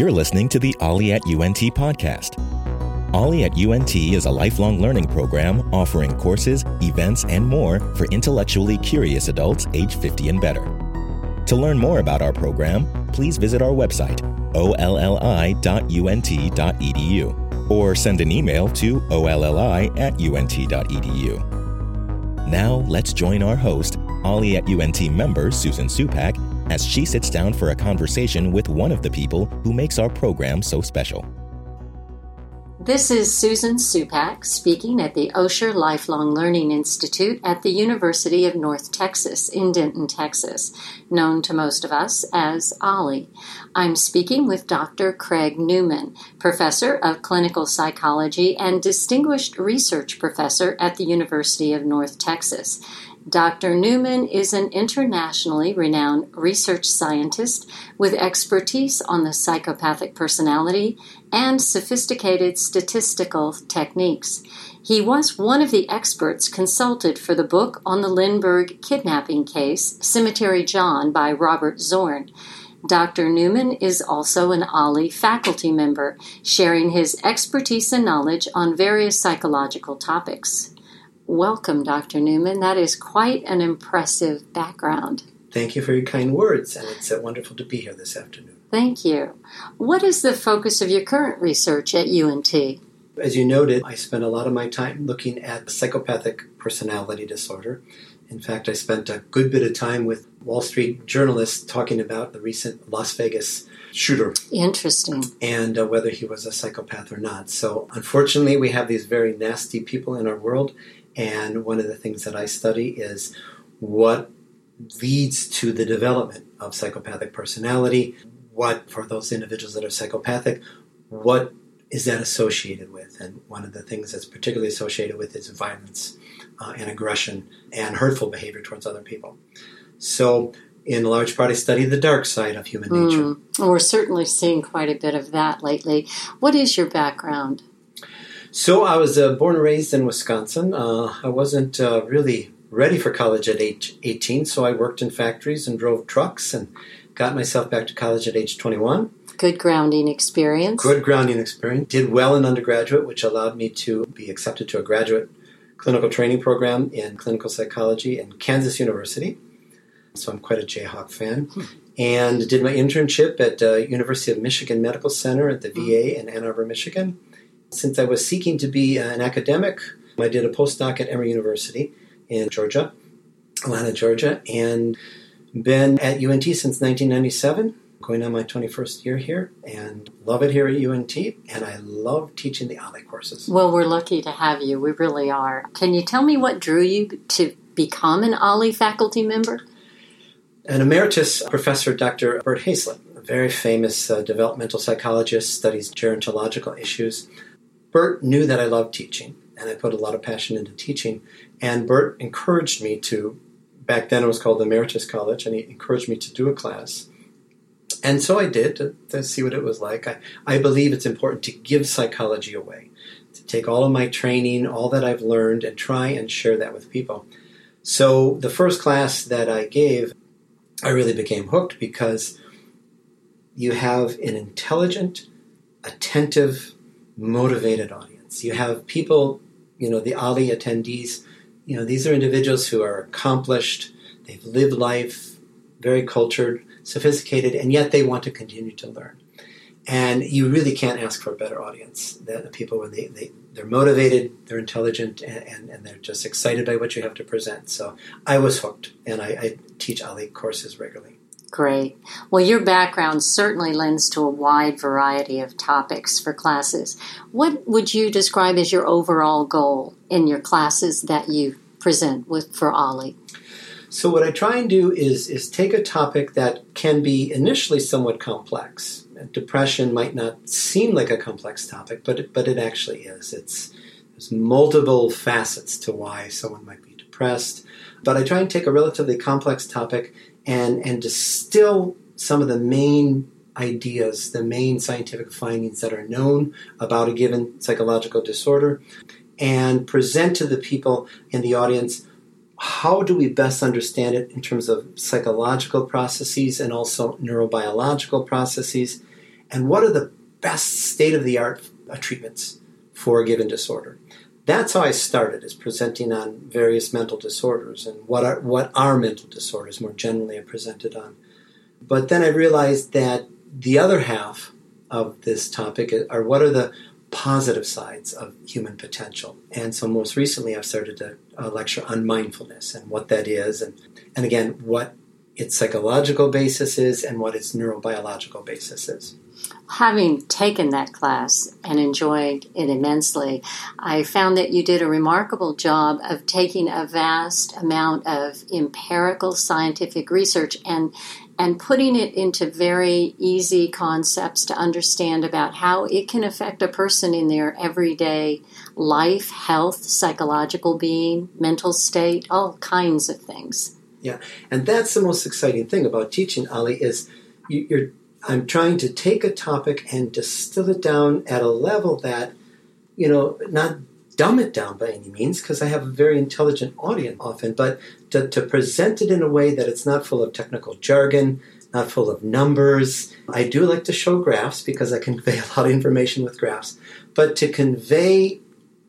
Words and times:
You're 0.00 0.10
listening 0.10 0.48
to 0.48 0.58
the 0.58 0.74
Ollie 0.80 1.12
at 1.12 1.20
UNT 1.26 1.58
podcast. 1.76 2.42
Ollie 3.12 3.44
at 3.44 3.52
UNT 3.58 3.94
is 3.94 4.24
a 4.24 4.30
lifelong 4.30 4.80
learning 4.80 5.04
program 5.08 5.60
offering 5.74 6.16
courses, 6.16 6.64
events, 6.80 7.26
and 7.26 7.46
more 7.46 7.80
for 7.94 8.06
intellectually 8.06 8.78
curious 8.78 9.28
adults 9.28 9.66
age 9.74 9.96
50 9.96 10.30
and 10.30 10.40
better. 10.40 10.64
To 11.44 11.54
learn 11.54 11.76
more 11.76 11.98
about 11.98 12.22
our 12.22 12.32
program, 12.32 12.86
please 13.12 13.36
visit 13.36 13.60
our 13.60 13.72
website, 13.72 14.22
olli.unt.edu, 14.54 14.90
or 17.70 17.94
send 17.94 18.22
an 18.22 18.32
email 18.32 18.68
to 18.70 19.02
olli 19.10 19.90
at 20.00 20.14
unt.edu. 20.14 21.46
Now, 22.48 22.76
let's 22.88 23.12
join 23.12 23.42
our 23.42 23.54
host, 23.54 23.98
Ollie 24.24 24.56
at 24.56 24.66
UNT 24.66 25.10
member 25.12 25.50
Susan 25.50 25.88
Supak, 25.88 26.38
as 26.70 26.86
she 26.86 27.04
sits 27.04 27.28
down 27.28 27.52
for 27.52 27.70
a 27.70 27.76
conversation 27.76 28.52
with 28.52 28.68
one 28.68 28.92
of 28.92 29.02
the 29.02 29.10
people 29.10 29.46
who 29.64 29.72
makes 29.72 29.98
our 29.98 30.08
program 30.08 30.62
so 30.62 30.80
special. 30.80 31.24
This 32.82 33.10
is 33.10 33.36
Susan 33.36 33.76
Supak 33.76 34.42
speaking 34.42 35.02
at 35.02 35.12
the 35.12 35.30
Osher 35.34 35.74
Lifelong 35.74 36.32
Learning 36.32 36.70
Institute 36.70 37.38
at 37.44 37.60
the 37.60 37.70
University 37.70 38.46
of 38.46 38.54
North 38.54 38.90
Texas 38.90 39.50
in 39.50 39.70
Denton, 39.70 40.06
Texas, 40.06 40.72
known 41.10 41.42
to 41.42 41.52
most 41.52 41.84
of 41.84 41.92
us 41.92 42.24
as 42.32 42.72
Ollie. 42.80 43.28
I'm 43.74 43.96
speaking 43.96 44.46
with 44.46 44.66
Dr. 44.66 45.12
Craig 45.12 45.58
Neumann, 45.58 46.16
professor 46.38 46.96
of 46.96 47.20
clinical 47.20 47.66
psychology 47.66 48.56
and 48.56 48.82
distinguished 48.82 49.58
research 49.58 50.18
professor 50.18 50.74
at 50.80 50.96
the 50.96 51.04
University 51.04 51.74
of 51.74 51.84
North 51.84 52.18
Texas. 52.18 52.82
Dr. 53.28 53.74
Neumann 53.74 54.26
is 54.26 54.54
an 54.54 54.68
internationally 54.68 55.74
renowned 55.74 56.34
research 56.34 56.86
scientist 56.86 57.70
with 57.98 58.14
expertise 58.14 59.02
on 59.02 59.24
the 59.24 59.34
psychopathic 59.34 60.14
personality 60.14 60.96
and 61.30 61.60
sophisticated 61.60 62.56
statistical 62.58 63.52
techniques. 63.52 64.42
He 64.82 65.02
was 65.02 65.36
one 65.36 65.60
of 65.60 65.70
the 65.70 65.86
experts 65.90 66.48
consulted 66.48 67.18
for 67.18 67.34
the 67.34 67.44
book 67.44 67.82
on 67.84 68.00
the 68.00 68.08
Lindbergh 68.08 68.80
kidnapping 68.80 69.44
case, 69.44 69.98
Cemetery 70.00 70.64
John, 70.64 71.12
by 71.12 71.30
Robert 71.30 71.78
Zorn. 71.78 72.30
Dr. 72.88 73.28
Neumann 73.28 73.72
is 73.72 74.00
also 74.00 74.52
an 74.52 74.62
Ollie 74.62 75.10
faculty 75.10 75.70
member, 75.70 76.16
sharing 76.42 76.90
his 76.90 77.20
expertise 77.22 77.92
and 77.92 78.06
knowledge 78.06 78.48
on 78.54 78.74
various 78.74 79.20
psychological 79.20 79.96
topics. 79.96 80.74
Welcome, 81.30 81.84
Dr. 81.84 82.18
Neumann. 82.18 82.58
That 82.58 82.76
is 82.76 82.96
quite 82.96 83.44
an 83.44 83.60
impressive 83.60 84.52
background. 84.52 85.22
Thank 85.52 85.76
you 85.76 85.80
for 85.80 85.92
your 85.92 86.02
kind 86.02 86.32
words, 86.32 86.74
and 86.74 86.88
it's 86.88 87.12
uh, 87.12 87.20
wonderful 87.22 87.54
to 87.54 87.64
be 87.64 87.76
here 87.76 87.94
this 87.94 88.16
afternoon. 88.16 88.56
Thank 88.72 89.04
you. 89.04 89.38
What 89.76 90.02
is 90.02 90.22
the 90.22 90.32
focus 90.32 90.80
of 90.80 90.90
your 90.90 91.02
current 91.02 91.40
research 91.40 91.94
at 91.94 92.08
UNT? 92.08 92.52
As 93.16 93.36
you 93.36 93.44
noted, 93.44 93.84
I 93.84 93.94
spent 93.94 94.24
a 94.24 94.28
lot 94.28 94.48
of 94.48 94.52
my 94.52 94.68
time 94.68 95.06
looking 95.06 95.38
at 95.38 95.70
psychopathic 95.70 96.58
personality 96.58 97.26
disorder. 97.26 97.80
In 98.28 98.40
fact, 98.40 98.68
I 98.68 98.72
spent 98.72 99.08
a 99.08 99.20
good 99.30 99.52
bit 99.52 99.62
of 99.62 99.72
time 99.72 100.06
with 100.06 100.26
Wall 100.42 100.62
Street 100.62 101.06
journalists 101.06 101.64
talking 101.64 102.00
about 102.00 102.32
the 102.32 102.40
recent 102.40 102.90
Las 102.90 103.14
Vegas 103.14 103.68
shooter. 103.92 104.34
Interesting. 104.52 105.24
And 105.42 105.78
uh, 105.78 105.86
whether 105.86 106.10
he 106.10 106.24
was 106.24 106.46
a 106.46 106.52
psychopath 106.52 107.12
or 107.12 107.18
not. 107.18 107.50
So, 107.50 107.88
unfortunately, 107.92 108.56
we 108.56 108.70
have 108.70 108.88
these 108.88 109.06
very 109.06 109.36
nasty 109.36 109.80
people 109.80 110.14
in 110.14 110.26
our 110.26 110.36
world, 110.36 110.72
and 111.16 111.64
one 111.64 111.78
of 111.78 111.86
the 111.86 111.96
things 111.96 112.24
that 112.24 112.36
I 112.36 112.46
study 112.46 112.90
is 112.90 113.36
what 113.80 114.30
leads 115.02 115.48
to 115.48 115.72
the 115.72 115.84
development 115.84 116.46
of 116.58 116.74
psychopathic 116.74 117.32
personality. 117.32 118.16
What, 118.52 118.90
for 118.90 119.06
those 119.06 119.32
individuals 119.32 119.74
that 119.74 119.84
are 119.84 119.90
psychopathic, 119.90 120.62
what 121.08 121.52
is 121.90 122.04
that 122.04 122.20
associated 122.20 122.92
with? 122.92 123.20
And 123.20 123.40
one 123.48 123.64
of 123.64 123.72
the 123.72 123.82
things 123.82 124.12
that's 124.12 124.24
particularly 124.24 124.68
associated 124.68 125.16
with 125.16 125.34
is 125.34 125.48
violence 125.48 126.18
uh, 126.58 126.74
and 126.76 126.90
aggression 126.90 127.48
and 127.72 127.96
hurtful 127.96 128.28
behavior 128.30 128.62
towards 128.62 128.86
other 128.86 129.02
people. 129.02 129.38
So, 129.98 130.52
in 130.86 131.04
large 131.04 131.36
part, 131.36 131.50
I 131.50 131.54
study 131.54 131.84
the 131.84 132.00
dark 132.00 132.24
side 132.24 132.56
of 132.56 132.66
human 132.66 132.90
nature. 132.90 133.34
Mm, 133.34 133.68
we're 133.68 133.78
certainly 133.78 134.24
seeing 134.24 134.62
quite 134.62 134.88
a 134.88 134.94
bit 134.94 135.14
of 135.14 135.30
that 135.32 135.62
lately. 135.62 136.08
What 136.38 136.54
is 136.54 136.76
your 136.76 136.86
background? 136.86 137.62
So 138.52 138.84
I 138.84 138.96
was 138.96 139.16
uh, 139.16 139.34
born 139.34 139.54
and 139.54 139.62
raised 139.62 139.94
in 139.94 140.06
Wisconsin. 140.06 140.74
Uh, 140.74 141.14
I 141.22 141.28
wasn't 141.28 141.78
uh, 141.78 142.04
really 142.06 142.52
ready 142.70 142.98
for 142.98 143.12
college 143.12 143.48
at 143.48 143.60
age 143.60 143.96
18, 144.02 144.44
so 144.44 144.64
I 144.64 144.72
worked 144.72 145.00
in 145.00 145.10
factories 145.10 145.68
and 145.68 145.78
drove 145.78 146.06
trucks 146.08 146.52
and 146.52 146.72
got 147.14 147.36
myself 147.36 147.70
back 147.70 147.86
to 147.86 147.94
college 147.94 148.26
at 148.26 148.34
age 148.34 148.58
21. 148.58 149.10
Good 149.36 149.58
grounding 149.58 150.08
experience. 150.08 150.82
Good 150.82 151.04
grounding 151.04 151.38
experience. 151.38 151.88
Did 151.88 152.10
well 152.10 152.34
in 152.34 152.44
undergraduate, 152.44 153.06
which 153.06 153.22
allowed 153.22 153.56
me 153.56 153.68
to 153.70 154.04
be 154.06 154.28
accepted 154.28 154.68
to 154.70 154.80
a 154.80 154.82
graduate 154.82 155.30
clinical 155.76 156.10
training 156.10 156.40
program 156.40 156.90
in 156.92 157.16
clinical 157.16 157.48
psychology 157.48 158.18
in 158.18 158.32
Kansas 158.32 158.80
University. 158.80 159.38
So 160.14 160.32
I'm 160.32 160.40
quite 160.40 160.58
a 160.58 160.66
Jayhawk 160.66 161.10
fan. 161.12 161.44
Hmm. 161.46 161.62
And 161.96 162.48
did 162.48 162.62
my 162.62 162.72
internship 162.72 163.38
at 163.38 163.62
uh, 163.62 163.76
University 163.76 164.32
of 164.32 164.42
Michigan 164.42 164.82
Medical 164.82 165.08
Center 165.08 165.48
at 165.48 165.62
the 165.62 165.70
hmm. 165.70 165.86
VA 165.86 166.20
in 166.20 166.28
Ann 166.28 166.44
Arbor, 166.44 166.66
Michigan 166.66 167.18
since 167.70 167.98
I 167.98 168.04
was 168.04 168.26
seeking 168.26 168.58
to 168.58 168.68
be 168.68 168.98
an 168.98 169.20
academic, 169.20 169.80
I 170.18 170.28
did 170.28 170.44
a 170.44 170.48
postdoc 170.48 171.00
at 171.00 171.08
Emory 171.08 171.30
University 171.30 171.92
in 172.28 172.48
Georgia, 172.50 172.92
Atlanta, 173.64 173.92
Georgia, 173.92 174.42
and 174.52 174.96
been 175.54 175.98
at 176.00 176.22
UNT 176.22 176.44
since 176.44 176.80
1997, 176.80 177.74
going 178.02 178.22
on 178.22 178.32
my 178.32 178.42
21st 178.42 179.04
year 179.04 179.16
here, 179.16 179.52
and 179.64 180.10
love 180.24 180.42
it 180.42 180.52
here 180.52 180.68
at 180.68 180.74
UNT, 180.74 181.16
and 181.16 181.64
I 181.64 181.76
love 181.78 182.34
teaching 182.36 182.68
the 182.68 182.78
Ollie 182.78 183.02
courses. 183.02 183.48
Well, 183.48 183.72
we're 183.72 183.84
lucky 183.84 184.22
to 184.22 184.30
have 184.30 184.62
you. 184.62 184.80
We 184.80 184.92
really 184.92 185.30
are. 185.30 185.68
Can 185.74 185.94
you 185.94 186.02
tell 186.02 186.22
me 186.22 186.36
what 186.36 186.60
drew 186.60 186.82
you 186.82 187.20
to 187.28 187.56
become 187.74 188.22
an 188.22 188.34
Ollie 188.34 188.72
faculty 188.72 189.22
member? 189.22 189.60
An 190.66 190.80
emeritus 190.80 191.42
professor, 191.48 191.94
Dr. 191.94 192.40
Bert 192.44 192.60
Hayslip, 192.60 192.98
a 193.16 193.20
very 193.20 193.48
famous 193.48 194.10
uh, 194.10 194.22
developmental 194.22 194.78
psychologist, 194.78 195.54
studies 195.54 195.90
gerontological 195.90 196.78
issues 196.78 197.28
Bert 197.90 198.22
knew 198.22 198.46
that 198.46 198.60
I 198.60 198.66
loved 198.66 198.94
teaching, 198.94 199.36
and 199.56 199.68
I 199.68 199.74
put 199.74 199.92
a 199.92 199.98
lot 199.98 200.14
of 200.14 200.22
passion 200.22 200.56
into 200.56 200.72
teaching. 200.72 201.22
And 201.60 201.86
Bert 201.86 202.16
encouraged 202.20 202.82
me 202.82 202.98
to, 202.98 203.38
back 203.84 204.08
then 204.08 204.22
it 204.22 204.28
was 204.28 204.40
called 204.40 204.62
Emeritus 204.62 205.04
College, 205.04 205.46
and 205.46 205.54
he 205.54 205.62
encouraged 205.64 206.08
me 206.08 206.16
to 206.16 206.32
do 206.32 206.48
a 206.48 206.54
class. 206.54 207.08
And 208.02 208.22
so 208.22 208.38
I 208.38 208.46
did 208.46 208.76
to, 208.76 208.96
to 209.08 209.22
see 209.22 209.42
what 209.42 209.52
it 209.52 209.62
was 209.62 209.80
like. 209.80 210.06
I, 210.06 210.18
I 210.46 210.58
believe 210.58 210.92
it's 210.92 211.06
important 211.06 211.42
to 211.44 211.52
give 211.52 211.86
psychology 211.86 212.54
away, 212.54 212.90
to 213.34 213.44
take 213.44 213.68
all 213.68 213.84
of 213.84 213.92
my 213.92 214.08
training, 214.08 214.66
all 214.66 214.88
that 214.90 215.04
I've 215.04 215.22
learned, 215.22 215.64
and 215.64 215.76
try 215.76 216.08
and 216.08 216.30
share 216.30 216.56
that 216.56 216.72
with 216.72 216.90
people. 216.90 217.26
So 217.82 218.34
the 218.34 218.50
first 218.50 218.80
class 218.80 219.24
that 219.24 219.48
I 219.48 219.66
gave, 219.66 220.14
I 220.82 220.90
really 220.90 221.12
became 221.12 221.48
hooked 221.48 221.78
because 221.78 222.38
you 223.54 223.72
have 223.72 224.18
an 224.20 224.36
intelligent, 224.36 225.26
attentive, 225.84 226.74
motivated 227.20 227.92
audience. 227.92 228.42
You 228.42 228.54
have 228.54 228.86
people, 228.86 229.40
you 229.78 229.90
know, 229.90 230.00
the 230.00 230.14
Ollie 230.14 230.50
attendees, 230.50 231.24
you 231.66 231.76
know, 231.76 231.84
these 231.84 232.06
are 232.06 232.14
individuals 232.14 232.68
who 232.68 232.82
are 232.82 233.00
accomplished, 233.00 233.92
they've 234.24 234.44
lived 234.44 234.72
life, 234.72 235.36
very 235.80 236.02
cultured, 236.02 236.64
sophisticated, 236.82 237.54
and 237.54 237.72
yet 237.72 237.90
they 237.90 238.02
want 238.02 238.22
to 238.24 238.30
continue 238.30 238.74
to 238.76 238.88
learn. 238.88 239.16
And 239.86 240.22
you 240.24 240.48
really 240.48 240.72
can't 240.72 241.00
ask 241.00 241.22
for 241.22 241.32
a 241.32 241.36
better 241.36 241.60
audience 241.62 242.14
than 242.14 242.42
the 242.42 242.50
people 242.50 242.78
when 242.78 242.90
they, 242.90 243.06
they, 243.08 243.32
they're 243.54 243.66
motivated, 243.66 244.32
they're 244.46 244.58
intelligent, 244.58 245.22
and, 245.22 245.46
and, 245.46 245.70
and, 245.70 245.86
they're 245.86 245.96
just 245.96 246.26
excited 246.26 246.66
by 246.66 246.76
what 246.76 246.96
you 246.96 247.02
have 247.02 247.14
to 247.14 247.24
present. 247.24 247.70
So 247.70 247.96
I 248.26 248.38
was 248.38 248.60
hooked, 248.60 248.92
and 249.06 249.22
I, 249.22 249.26
I 249.26 249.58
teach 249.78 250.02
Ollie 250.02 250.26
courses 250.26 250.78
regularly. 250.78 251.19
Great. 251.50 251.98
Well, 252.30 252.44
your 252.44 252.60
background 252.60 253.24
certainly 253.24 253.72
lends 253.72 254.08
to 254.10 254.20
a 254.20 254.30
wide 254.30 254.80
variety 254.80 255.40
of 255.40 255.56
topics 255.56 256.20
for 256.20 256.32
classes. 256.32 256.96
What 257.32 257.66
would 257.66 257.92
you 257.92 258.10
describe 258.10 258.56
as 258.56 258.70
your 258.70 258.86
overall 258.86 259.44
goal 259.44 259.94
in 260.08 260.28
your 260.28 260.40
classes 260.40 261.02
that 261.02 261.28
you 261.28 261.58
present 261.80 262.28
with 262.28 262.54
for 262.54 262.70
Ollie? 262.70 263.16
So 263.88 264.08
what 264.08 264.22
I 264.22 264.30
try 264.30 264.58
and 264.58 264.70
do 264.70 264.92
is 264.92 265.28
is 265.28 265.50
take 265.50 265.74
a 265.74 265.82
topic 265.82 266.34
that 266.34 266.62
can 266.74 267.02
be 267.02 267.32
initially 267.32 267.80
somewhat 267.80 268.20
complex. 268.20 269.06
Depression 269.32 269.92
might 269.92 270.14
not 270.14 270.48
seem 270.48 270.94
like 270.94 271.10
a 271.10 271.16
complex 271.16 271.66
topic, 271.66 272.04
but 272.04 272.20
it, 272.20 272.32
but 272.32 272.46
it 272.46 272.56
actually 272.56 273.02
is. 273.02 273.32
It's 273.32 273.74
there's 274.12 274.30
multiple 274.30 275.10
facets 275.10 275.76
to 275.78 275.92
why 275.92 276.28
someone 276.28 276.64
might 276.64 276.84
be 276.84 276.94
depressed. 276.94 277.66
But 278.04 278.16
I 278.16 278.22
try 278.22 278.38
and 278.40 278.50
take 278.50 278.66
a 278.66 278.72
relatively 278.72 279.16
complex 279.16 279.66
topic 279.66 280.14
and, 280.50 280.84
and 280.84 281.00
distill 281.00 281.96
some 282.16 282.42
of 282.42 282.48
the 282.48 282.58
main 282.58 283.30
ideas, 283.56 284.32
the 284.32 284.42
main 284.42 284.80
scientific 284.80 285.32
findings 285.32 285.80
that 285.80 285.92
are 285.92 286.08
known 286.08 286.52
about 286.80 287.08
a 287.08 287.12
given 287.12 287.60
psychological 287.60 288.20
disorder, 288.20 288.82
and 289.38 289.86
present 289.86 290.34
to 290.36 290.46
the 290.46 290.56
people 290.56 291.06
in 291.30 291.40
the 291.40 291.54
audience 291.54 292.06
how 292.58 293.02
do 293.02 293.16
we 293.16 293.28
best 293.28 293.62
understand 293.62 294.14
it 294.14 294.30
in 294.32 294.42
terms 294.42 294.68
of 294.68 294.86
psychological 294.94 295.86
processes 295.86 296.60
and 296.60 296.72
also 296.72 297.16
neurobiological 297.18 298.26
processes, 298.26 299.02
and 299.50 299.68
what 299.68 299.84
are 299.84 299.92
the 299.92 300.10
best 300.40 300.80
state 300.80 301.14
of 301.14 301.22
the 301.22 301.38
art 301.38 301.62
treatments 302.00 302.58
for 302.92 303.20
a 303.20 303.24
given 303.24 303.46
disorder. 303.46 303.98
That's 304.50 304.72
how 304.72 304.80
I 304.80 304.90
started, 304.90 305.44
is 305.44 305.54
presenting 305.54 306.12
on 306.12 306.40
various 306.40 306.92
mental 306.92 307.16
disorders 307.16 307.86
and 307.86 308.08
what 308.08 308.24
are, 308.24 308.40
what 308.40 308.72
are 308.74 308.98
mental 308.98 309.28
disorders 309.28 309.80
more 309.80 309.92
generally 309.92 310.40
I 310.40 310.42
presented 310.42 310.96
on. 310.96 311.14
But 311.80 312.08
then 312.08 312.24
I 312.24 312.30
realized 312.30 312.92
that 312.92 313.28
the 313.56 313.78
other 313.78 314.00
half 314.00 314.50
of 314.90 315.20
this 315.20 315.48
topic 315.48 315.94
are 316.10 316.24
what 316.24 316.42
are 316.42 316.50
the 316.50 316.72
positive 317.12 317.64
sides 317.64 318.12
of 318.12 318.34
human 318.44 318.76
potential. 318.76 319.36
And 319.52 319.72
so 319.72 319.86
most 319.86 320.16
recently 320.16 320.56
I've 320.56 320.66
started 320.66 320.96
to 320.96 321.16
uh, 321.38 321.48
lecture 321.50 321.84
on 321.86 322.04
mindfulness 322.04 322.74
and 322.74 322.90
what 322.90 323.06
that 323.06 323.28
is 323.28 323.62
and, 323.62 323.80
and 324.16 324.26
again 324.26 324.54
what 324.64 324.96
its 325.36 325.56
psychological 325.56 326.28
basis 326.28 326.78
is 326.78 327.02
and 327.04 327.18
what 327.18 327.34
its 327.34 327.54
neurobiological 327.54 328.44
basis 328.44 328.88
is. 328.88 329.16
Having 329.78 330.26
taken 330.26 330.70
that 330.70 330.92
class 330.92 331.56
and 331.64 331.78
enjoyed 331.78 332.46
it 332.54 332.68
immensely, 332.68 333.42
I 333.78 334.02
found 334.02 334.36
that 334.36 334.50
you 334.50 334.62
did 334.62 334.82
a 334.82 334.88
remarkable 334.88 335.54
job 335.54 336.00
of 336.02 336.26
taking 336.26 336.68
a 336.68 336.86
vast 336.86 337.56
amount 337.56 338.06
of 338.06 338.42
empirical 338.52 339.32
scientific 339.34 340.10
research 340.10 340.58
and 340.66 340.92
and 341.38 341.58
putting 341.58 341.96
it 341.96 342.12
into 342.12 342.50
very 342.50 343.14
easy 343.16 343.66
concepts 343.66 344.44
to 344.44 344.54
understand 344.54 345.24
about 345.24 345.54
how 345.54 345.86
it 345.86 346.06
can 346.06 346.22
affect 346.22 346.60
a 346.60 346.68
person 346.68 347.14
in 347.14 347.28
their 347.28 347.56
everyday 347.58 348.42
life, 348.74 349.30
health, 349.30 349.76
psychological 349.76 350.76
being, 350.76 351.30
mental 351.38 351.72
state, 351.72 352.26
all 352.28 352.58
kinds 352.58 353.08
of 353.08 353.22
things. 353.22 353.79
Yeah, 354.00 354.18
and 354.50 354.64
that's 354.64 354.94
the 354.94 355.02
most 355.02 355.26
exciting 355.26 355.66
thing 355.66 355.84
about 355.84 356.10
teaching, 356.10 356.48
Ollie, 356.48 356.82
is 356.82 357.08
you're 357.48 357.90
I'm 358.28 358.46
trying 358.46 358.76
to 358.78 358.92
take 358.92 359.24
a 359.24 359.32
topic 359.32 359.92
and 359.92 360.12
distill 360.12 360.68
it 360.68 360.82
down 360.82 361.24
at 361.26 361.42
a 361.42 361.48
level 361.48 361.96
that, 362.00 362.32
you 362.96 363.08
know, 363.08 363.38
not 363.48 363.78
dumb 364.16 364.38
it 364.38 364.52
down 364.52 364.76
by 364.76 364.88
any 364.88 365.08
means, 365.08 365.40
because 365.40 365.62
I 365.62 365.66
have 365.66 365.82
a 365.82 365.90
very 365.90 366.18
intelligent 366.18 366.74
audience 366.76 367.16
often, 367.18 367.54
but 367.54 367.80
to, 368.10 368.28
to 368.28 368.42
present 368.42 369.00
it 369.00 369.10
in 369.10 369.22
a 369.22 369.28
way 369.28 369.54
that 369.54 369.68
it's 369.68 369.86
not 369.86 370.06
full 370.06 370.22
of 370.22 370.34
technical 370.34 370.74
jargon, 370.74 371.40
not 371.72 371.90
full 371.90 372.10
of 372.10 372.22
numbers. 372.22 373.14
I 373.32 373.48
do 373.48 373.64
like 373.64 373.84
to 373.84 373.92
show 373.92 374.18
graphs 374.18 374.62
because 374.62 374.92
I 374.92 374.98
convey 374.98 375.38
a 375.38 375.46
lot 375.56 375.66
of 375.66 375.70
information 375.70 376.22
with 376.22 376.38
graphs, 376.38 376.78
but 377.14 377.36
to 377.36 377.48
convey 377.50 378.40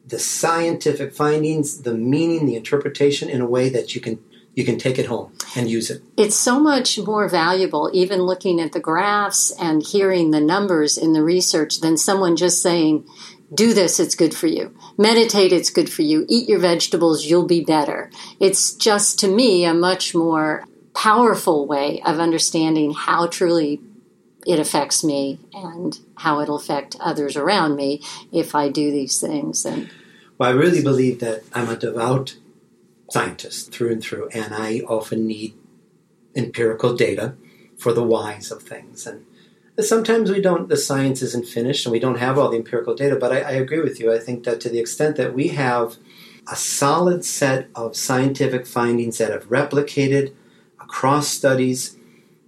the 0.06 0.20
scientific 0.20 1.14
findings, 1.14 1.84
the 1.84 1.94
meaning, 1.94 2.46
the 2.46 2.56
interpretation 2.56 3.30
in 3.30 3.40
a 3.40 3.46
way 3.46 3.70
that 3.70 3.96
you 3.96 4.02
can 4.02 4.22
you 4.54 4.66
can 4.66 4.78
take 4.78 5.00
it 5.00 5.06
home 5.06 5.32
and 5.56 5.70
use 5.70 5.90
it. 5.90 6.02
It's 6.18 6.36
so 6.36 6.60
much 6.60 7.00
more 7.00 7.30
valuable, 7.30 7.90
even 7.94 8.22
looking 8.22 8.60
at 8.60 8.74
the 8.74 8.80
graphs 8.80 9.52
and 9.60 9.82
hearing 9.82 10.32
the 10.32 10.42
numbers 10.42 10.98
in 10.98 11.14
the 11.14 11.24
research, 11.24 11.80
than 11.80 11.98
someone 11.98 12.36
just 12.36 12.62
saying, 12.62 13.08
do 13.54 13.74
this, 13.74 14.00
it's 14.00 14.16
good 14.16 14.34
for 14.34 14.48
you. 14.48 14.76
Meditate, 14.98 15.52
it's 15.52 15.70
good 15.70 15.92
for 15.92 16.02
you. 16.04 16.26
Eat 16.30 16.48
your 16.48 16.60
vegetables, 16.60 17.26
you'll 17.26 17.48
be 17.48 17.64
better. 17.64 18.10
It's 18.40 18.74
just, 18.74 19.20
to 19.20 19.28
me, 19.28 19.66
a 19.66 19.74
much 19.74 20.16
more 20.16 20.66
powerful 20.94 21.66
way 21.66 22.02
of 22.06 22.20
understanding 22.20 22.94
how 22.94 23.28
truly 23.28 23.82
it 24.46 24.60
affects 24.60 25.04
me 25.04 25.40
and 25.54 26.00
how 26.16 26.40
it'll 26.40 26.56
affect 26.56 26.96
others 27.00 27.38
around 27.38 27.76
me 27.76 28.02
if 28.32 28.56
I 28.56 28.70
do 28.70 28.92
these 28.92 29.20
things. 29.20 29.66
And 29.66 29.90
well, 30.38 30.50
I 30.50 30.54
really 30.54 30.82
believe 30.82 31.20
that 31.20 31.44
I'm 31.54 31.70
a 31.70 31.76
devout 31.76 32.38
scientist 33.12 33.72
through 33.72 33.92
and 33.92 34.02
through, 34.02 34.30
and 34.30 34.54
I 34.54 34.80
often 34.88 35.28
need 35.28 35.54
empirical 36.36 36.96
data 36.96 37.36
for 37.78 37.94
the 37.94 38.04
whys 38.04 38.52
of 38.52 38.64
things. 38.64 39.06
And 39.06 39.26
sometimes 39.80 40.32
we 40.32 40.42
don't, 40.42 40.70
the 40.70 40.78
science 40.78 41.22
isn't 41.22 41.48
finished 41.48 41.86
and 41.86 41.92
we 41.92 42.00
don't 42.00 42.20
have 42.20 42.38
all 42.38 42.50
the 42.50 42.58
empirical 42.58 42.96
data, 42.96 43.16
but 43.16 43.32
I, 43.32 43.40
I 43.42 43.52
agree 43.52 43.82
with 43.82 44.00
you. 44.00 44.14
I 44.14 44.20
think 44.20 44.44
that 44.46 44.62
to 44.62 44.70
the 44.70 44.80
extent 44.80 45.18
that 45.18 45.34
we 45.34 45.50
have 45.50 45.98
a 46.52 46.56
solid 46.56 47.26
set 47.26 47.70
of 47.76 47.96
scientific 47.96 48.66
findings 48.66 49.18
that 49.18 49.32
have 49.32 49.50
replicated 49.50 50.34
across 50.80 51.28
studies, 51.28 51.98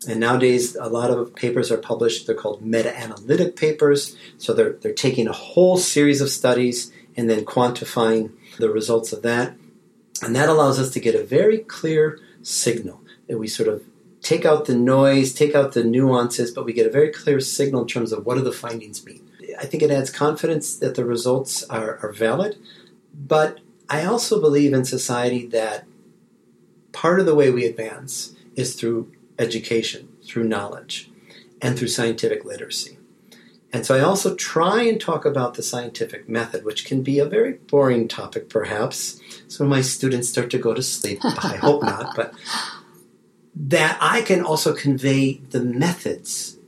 and 0.08 0.20
nowadays, 0.20 0.76
a 0.76 0.90
lot 0.90 1.12
of 1.12 1.34
papers 1.34 1.72
are 1.72 1.78
published. 1.78 2.28
They're 2.28 2.36
called 2.36 2.62
meta-analytic 2.62 3.56
papers. 3.56 4.18
So 4.38 4.54
they're 4.54 4.74
they're 4.74 4.94
taking 4.94 5.30
a 5.30 5.32
whole 5.32 5.78
series 5.78 6.20
of 6.20 6.30
studies 6.30 6.92
and 7.16 7.30
then 7.30 7.46
quantifying 7.46 8.32
the 8.60 8.70
results 8.70 9.14
of 9.14 9.22
that. 9.22 9.56
And 10.22 10.36
that 10.36 10.50
allows 10.50 10.80
us 10.80 10.92
to 10.92 11.00
get 11.00 11.16
a 11.16 11.24
very 11.24 11.60
clear 11.60 12.20
signal 12.42 13.02
that 13.28 13.38
we 13.38 13.48
sort 13.48 13.70
of 13.70 13.84
take 14.22 14.46
out 14.46 14.66
the 14.66 14.76
noise, 14.76 15.34
take 15.34 15.54
out 15.54 15.74
the 15.74 15.84
nuances, 15.84 16.52
but 16.52 16.66
we 16.66 16.74
get 16.74 16.88
a 16.88 16.92
very 16.92 17.10
clear 17.10 17.40
signal 17.40 17.82
in 17.82 17.88
terms 17.88 18.12
of 18.12 18.26
what 18.26 18.36
do 18.36 18.42
the 18.42 18.52
findings 18.52 19.06
mean. 19.06 19.30
I 19.60 19.66
think 19.66 19.84
it 19.84 19.92
adds 19.92 20.10
confidence 20.10 20.76
that 20.78 20.96
the 20.96 21.06
results 21.06 21.64
are, 21.66 22.00
are 22.02 22.12
valid, 22.12 22.58
but 23.14 23.60
I 23.90 24.06
also 24.06 24.40
believe 24.40 24.74
in 24.74 24.86
society 24.86 25.46
that 25.48 25.86
part 26.92 27.20
of 27.20 27.26
the 27.26 27.36
way 27.36 27.50
we 27.50 27.66
advance 27.66 28.34
is 28.56 28.76
through 28.76 29.12
education, 29.38 30.10
through 30.26 30.46
knowledge, 30.46 31.12
and 31.62 31.78
through 31.78 31.90
scientific 31.90 32.46
literacy. 32.46 32.98
And 33.74 33.84
so 33.88 33.96
I 33.96 34.02
also 34.02 34.36
try 34.36 34.84
and 34.84 35.02
talk 35.02 35.26
about 35.26 35.56
the 35.56 35.64
scientific 35.64 36.30
method, 36.30 36.64
which 36.64 36.86
can 36.86 37.02
be 37.02 37.18
a 37.18 37.26
very 37.26 37.54
boring 37.54 38.08
topic, 38.08 38.48
perhaps. 38.48 39.20
So 39.48 39.66
my 39.66 39.82
students 39.82 40.30
start 40.30 40.52
to 40.52 40.60
go 40.60 40.76
to 40.76 40.84
sleep. 40.84 41.20
I 41.24 41.58
hope 41.58 41.82
not, 41.82 42.16
but 42.16 42.36
that 43.56 43.98
I 44.00 44.22
can 44.22 44.44
also 44.44 44.76
convey 44.76 45.40
the 45.50 45.64
methods, 45.64 46.60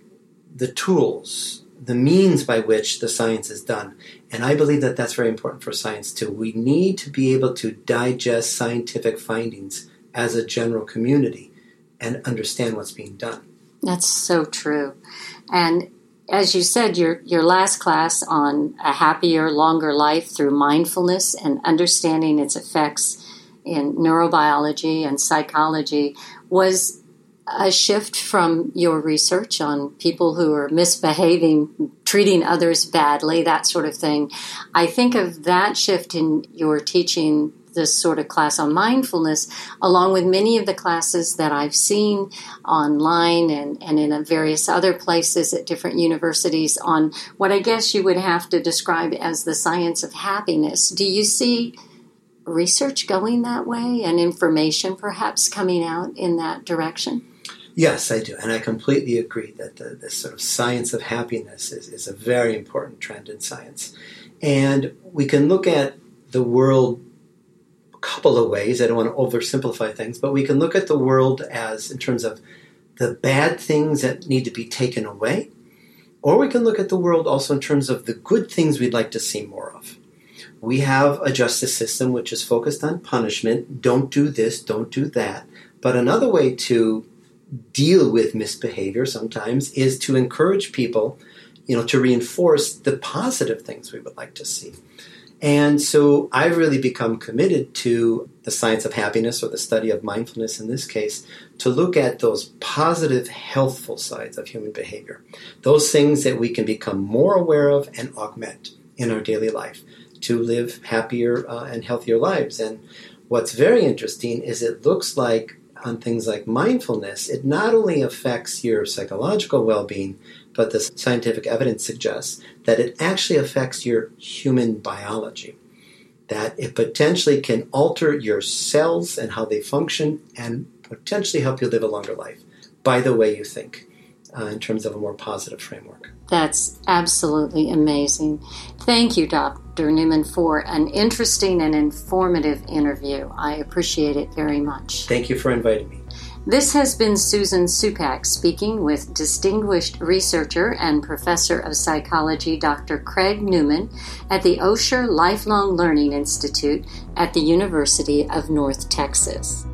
the 0.54 0.68
tools, 0.68 1.63
the 1.80 1.94
means 1.94 2.44
by 2.44 2.60
which 2.60 3.00
the 3.00 3.07
science 3.07 3.52
is 3.52 3.63
done. 3.63 3.96
And 4.31 4.44
I 4.44 4.56
believe 4.56 4.81
that 4.81 4.96
that's 4.96 5.13
very 5.13 5.30
important 5.30 5.63
for 5.63 5.74
science 5.74 6.12
too. 6.12 6.31
We 6.31 6.54
need 6.54 6.98
to 7.00 7.12
be 7.12 7.36
able 7.36 7.54
to 7.56 7.72
digest 7.72 8.56
scientific 8.56 9.19
findings 9.19 9.88
as 10.16 10.36
a 10.36 10.46
general 10.46 10.86
community 10.86 11.52
and 12.00 12.25
understand 12.25 12.75
what's 12.75 12.92
being 12.92 13.16
done. 13.16 13.48
That's 13.84 14.07
so 14.07 14.46
true. 14.46 14.96
And 15.52 15.92
as 16.30 16.56
you 16.56 16.63
said, 16.63 16.98
your 16.98 17.22
your 17.24 17.44
last 17.44 17.77
class 17.77 18.24
on 18.24 18.75
a 18.83 18.94
happier, 18.94 19.51
longer 19.51 19.94
life 19.94 20.27
through 20.27 20.51
mindfulness 20.51 21.36
and 21.36 21.60
understanding 21.63 22.39
its 22.39 22.56
effects 22.56 23.22
in 23.63 23.94
neurobiology 23.95 25.07
and 25.07 25.19
psychology 25.19 26.16
was 26.50 27.01
a 27.48 27.72
shift 27.72 28.16
from 28.16 28.72
your 28.74 29.00
research 29.00 29.62
on 29.62 29.92
people 29.92 30.36
who 30.36 30.54
are 30.54 30.69
misbehaving, 30.69 31.92
treating 32.04 32.44
others 32.44 32.85
badly, 32.85 33.44
that 33.44 33.68
sort 33.68 33.85
of 33.85 33.95
thing. 33.95 34.31
I 34.73 34.88
think 34.88 35.14
of 35.14 35.44
that 35.44 35.78
shift 35.78 36.16
in 36.16 36.45
your 36.54 36.80
teaching 36.80 37.54
this 37.76 37.96
sort 37.96 38.20
of 38.20 38.28
class 38.28 38.58
on 38.58 38.74
mindfulness, 38.74 39.48
along 39.82 40.14
with 40.14 40.26
many 40.26 40.58
of 40.58 40.66
the 40.66 40.74
classes 40.74 41.36
that 41.36 41.52
I've 41.52 41.76
seen 41.76 42.32
online 42.66 43.50
and, 43.50 43.82
and 43.84 44.00
in 44.00 44.26
various 44.26 44.68
other 44.68 44.94
places 44.94 45.54
at 45.54 45.66
different 45.66 46.00
universities 46.00 46.78
on 46.78 47.12
what 47.38 47.52
I 47.52 47.60
guess 47.60 47.94
you 47.94 48.04
would 48.04 48.18
have 48.18 48.50
to 48.50 48.62
describe 48.62 49.14
as 49.14 49.44
the 49.44 49.54
science 49.54 50.04
of 50.04 50.14
happiness. 50.14 50.90
Do 50.90 51.06
you 51.06 51.24
see 51.24 51.76
research 52.46 53.08
going 53.08 53.42
that 53.42 53.68
way 53.68 54.04
and 54.04 54.20
information 54.20 54.96
perhaps 54.96 55.50
coming 55.50 55.84
out 55.84 56.16
in 56.18 56.38
that 56.38 56.66
direction? 56.66 57.26
Yes, 57.76 58.10
I 58.10 58.22
do. 58.22 58.38
And 58.42 58.54
I 58.54 58.60
completely 58.60 59.18
agree 59.18 59.52
that 59.58 59.76
the, 59.76 59.96
this 59.96 60.16
sort 60.16 60.34
of 60.34 60.42
science 60.42 60.94
of 60.94 61.02
happiness 61.04 61.74
is, 61.74 61.90
is 61.90 62.08
a 62.08 62.14
very 62.14 62.58
important 62.58 63.02
trend 63.02 63.28
in 63.28 63.42
science. 63.42 63.94
And 64.42 64.96
we 65.04 65.26
can 65.26 65.50
look 65.50 65.68
at 65.68 65.96
the 66.32 66.44
world 66.44 67.05
couple 68.06 68.38
of 68.38 68.50
ways. 68.50 68.81
I 68.81 68.88
don't 68.88 68.95
want 68.95 69.09
to 69.09 69.16
oversimplify 69.16 69.95
things, 69.95 70.19
but 70.19 70.31
we 70.31 70.44
can 70.44 70.59
look 70.59 70.76
at 70.76 70.85
the 70.85 70.97
world 70.97 71.42
as 71.42 71.90
in 71.90 71.97
terms 71.97 72.24
of 72.24 72.40
the 72.97 73.14
bad 73.14 73.59
things 73.59 74.02
that 74.04 74.28
need 74.28 74.45
to 74.45 74.52
be 74.52 74.66
taken 74.66 75.06
away, 75.06 75.50
or 76.21 76.38
we 76.38 76.47
can 76.47 76.64
look 76.64 76.80
at 76.80 76.90
the 76.90 77.00
world 77.00 77.26
also 77.26 77.56
in 77.56 77.59
terms 77.59 77.90
of 77.90 78.06
the 78.06 78.14
good 78.14 78.52
things 78.52 78.80
we'd 78.80 78.94
like 78.94 79.12
to 79.12 79.19
see 79.19 79.44
more 79.45 79.71
of. 79.74 79.97
We 80.62 80.81
have 80.81 81.19
a 81.21 81.31
justice 81.31 81.76
system 81.76 82.14
which 82.14 82.31
is 82.31 82.44
focused 82.44 82.83
on 82.83 83.00
punishment. 83.00 83.81
Don't 83.81 84.12
do 84.12 84.30
this, 84.30 84.62
don't 84.62 84.92
do 84.92 85.06
that. 85.09 85.47
But 85.81 85.95
another 85.95 86.30
way 86.30 86.56
to 86.56 87.06
deal 87.74 88.12
with 88.12 88.35
misbehavior 88.35 89.06
sometimes 89.06 89.71
is 89.74 90.00
to 90.00 90.16
encourage 90.16 90.71
people, 90.71 91.18
you 91.66 91.76
know, 91.76 91.85
to 91.85 92.00
reinforce 92.00 92.74
the 92.74 92.97
positive 92.97 93.64
things 93.64 93.92
we 93.92 94.00
would 94.00 94.18
like 94.18 94.35
to 94.35 94.45
see. 94.45 94.74
And 95.42 95.81
so 95.81 96.30
I've 96.31 96.57
really 96.57 96.80
become 96.80 97.18
committed 97.18 97.73
to 97.75 98.30
the 98.44 98.51
science 98.51 98.85
of 98.85 98.94
happiness 98.94 99.44
or 99.44 99.49
the 99.49 99.57
study 99.57 99.89
of 99.89 100.04
mindfulness 100.04 100.59
in 100.59 100.68
this 100.68 100.87
case 100.87 101.27
to 101.59 101.69
look 101.69 101.97
at 101.97 102.19
those 102.19 102.45
positive, 102.59 103.27
healthful 103.27 103.97
sides 103.97 104.37
of 104.37 104.47
human 104.47 104.71
behavior. 104.71 105.23
Those 105.61 105.92
things 105.92 106.23
that 106.23 106.39
we 106.39 106.49
can 106.49 106.65
become 106.65 106.99
more 106.99 107.35
aware 107.35 107.69
of 107.69 107.89
and 107.97 108.15
augment 108.15 108.71
in 108.97 109.11
our 109.11 109.21
daily 109.21 109.49
life 109.49 109.81
to 110.21 110.39
live 110.42 110.83
happier 110.85 111.47
uh, 111.49 111.65
and 111.65 111.83
healthier 111.83 112.18
lives. 112.18 112.59
And 112.59 112.80
what's 113.27 113.51
very 113.51 113.83
interesting 113.83 114.42
is 114.42 114.61
it 114.61 114.85
looks 114.85 115.18
like 115.18 115.57
on 115.83 115.99
things 115.99 116.27
like 116.27 116.47
mindfulness, 116.47 117.30
it 117.30 117.45
not 117.45 117.75
only 117.75 118.01
affects 118.01 118.63
your 118.63 118.85
psychological 118.85 119.63
well 119.63 119.85
being, 119.85 120.18
but 120.56 120.71
the 120.71 120.80
scientific 120.80 121.45
evidence 121.45 121.85
suggests 121.85 122.42
that 122.64 122.80
it 122.80 122.95
actually 123.00 123.38
affects 123.38 123.85
your 123.85 124.12
human 124.18 124.80
biology. 124.80 125.57
That 126.30 126.57
it 126.57 126.76
potentially 126.76 127.42
can 127.42 127.68
alter 127.71 128.18
your 128.18 128.42
cells 128.42 129.18
and 129.18 129.33
how 129.33 129.45
they 129.45 129.62
function 129.62 130.21
and 130.35 130.66
potentially 130.83 131.44
help 131.44 131.62
you 131.62 131.69
live 131.69 131.83
a 131.83 131.88
longer 131.88 132.16
life 132.16 132.42
by 132.83 133.02
the 133.02 133.16
way 133.16 133.35
you 133.35 133.44
think 133.44 133.85
uh, 134.38 134.45
in 134.45 134.59
terms 134.59 134.85
of 134.85 134.95
a 134.95 134.97
more 134.97 135.14
positive 135.14 135.62
framework. 135.62 136.12
That's 136.30 136.80
absolutely 136.88 137.69
amazing. 137.69 138.44
Thank 138.81 139.18
you, 139.18 139.28
Dr. 139.28 139.92
Neumann, 139.92 140.24
for 140.24 140.66
an 140.68 140.88
interesting 140.88 141.62
and 141.62 141.76
informative 141.76 142.64
interview. 142.68 143.30
I 143.38 143.56
appreciate 143.56 144.18
it 144.18 144.33
very 144.33 144.59
much. 144.59 145.06
Thank 145.06 145.30
you 145.30 145.38
for 145.38 145.52
inviting 145.52 145.90
me. 145.90 146.05
This 146.47 146.73
has 146.73 146.94
been 146.94 147.18
Susan 147.18 147.66
Supak 147.66 148.23
speaking 148.23 148.83
with 148.83 149.16
distinguished 149.16 149.99
researcher 149.99 150.75
and 150.75 151.02
professor 151.02 151.59
of 151.59 151.75
psychology 151.75 152.56
Dr. 152.56 152.99
Craig 152.99 153.42
Neumann 153.42 153.90
at 154.30 154.44
the 154.44 154.57
Osher 154.57 155.09
Lifelong 155.09 155.71
Learning 155.71 156.14
Institute 156.14 156.85
at 157.18 157.33
the 157.33 157.40
University 157.40 158.30
of 158.30 158.52
North 158.52 158.90
Texas. 158.90 159.66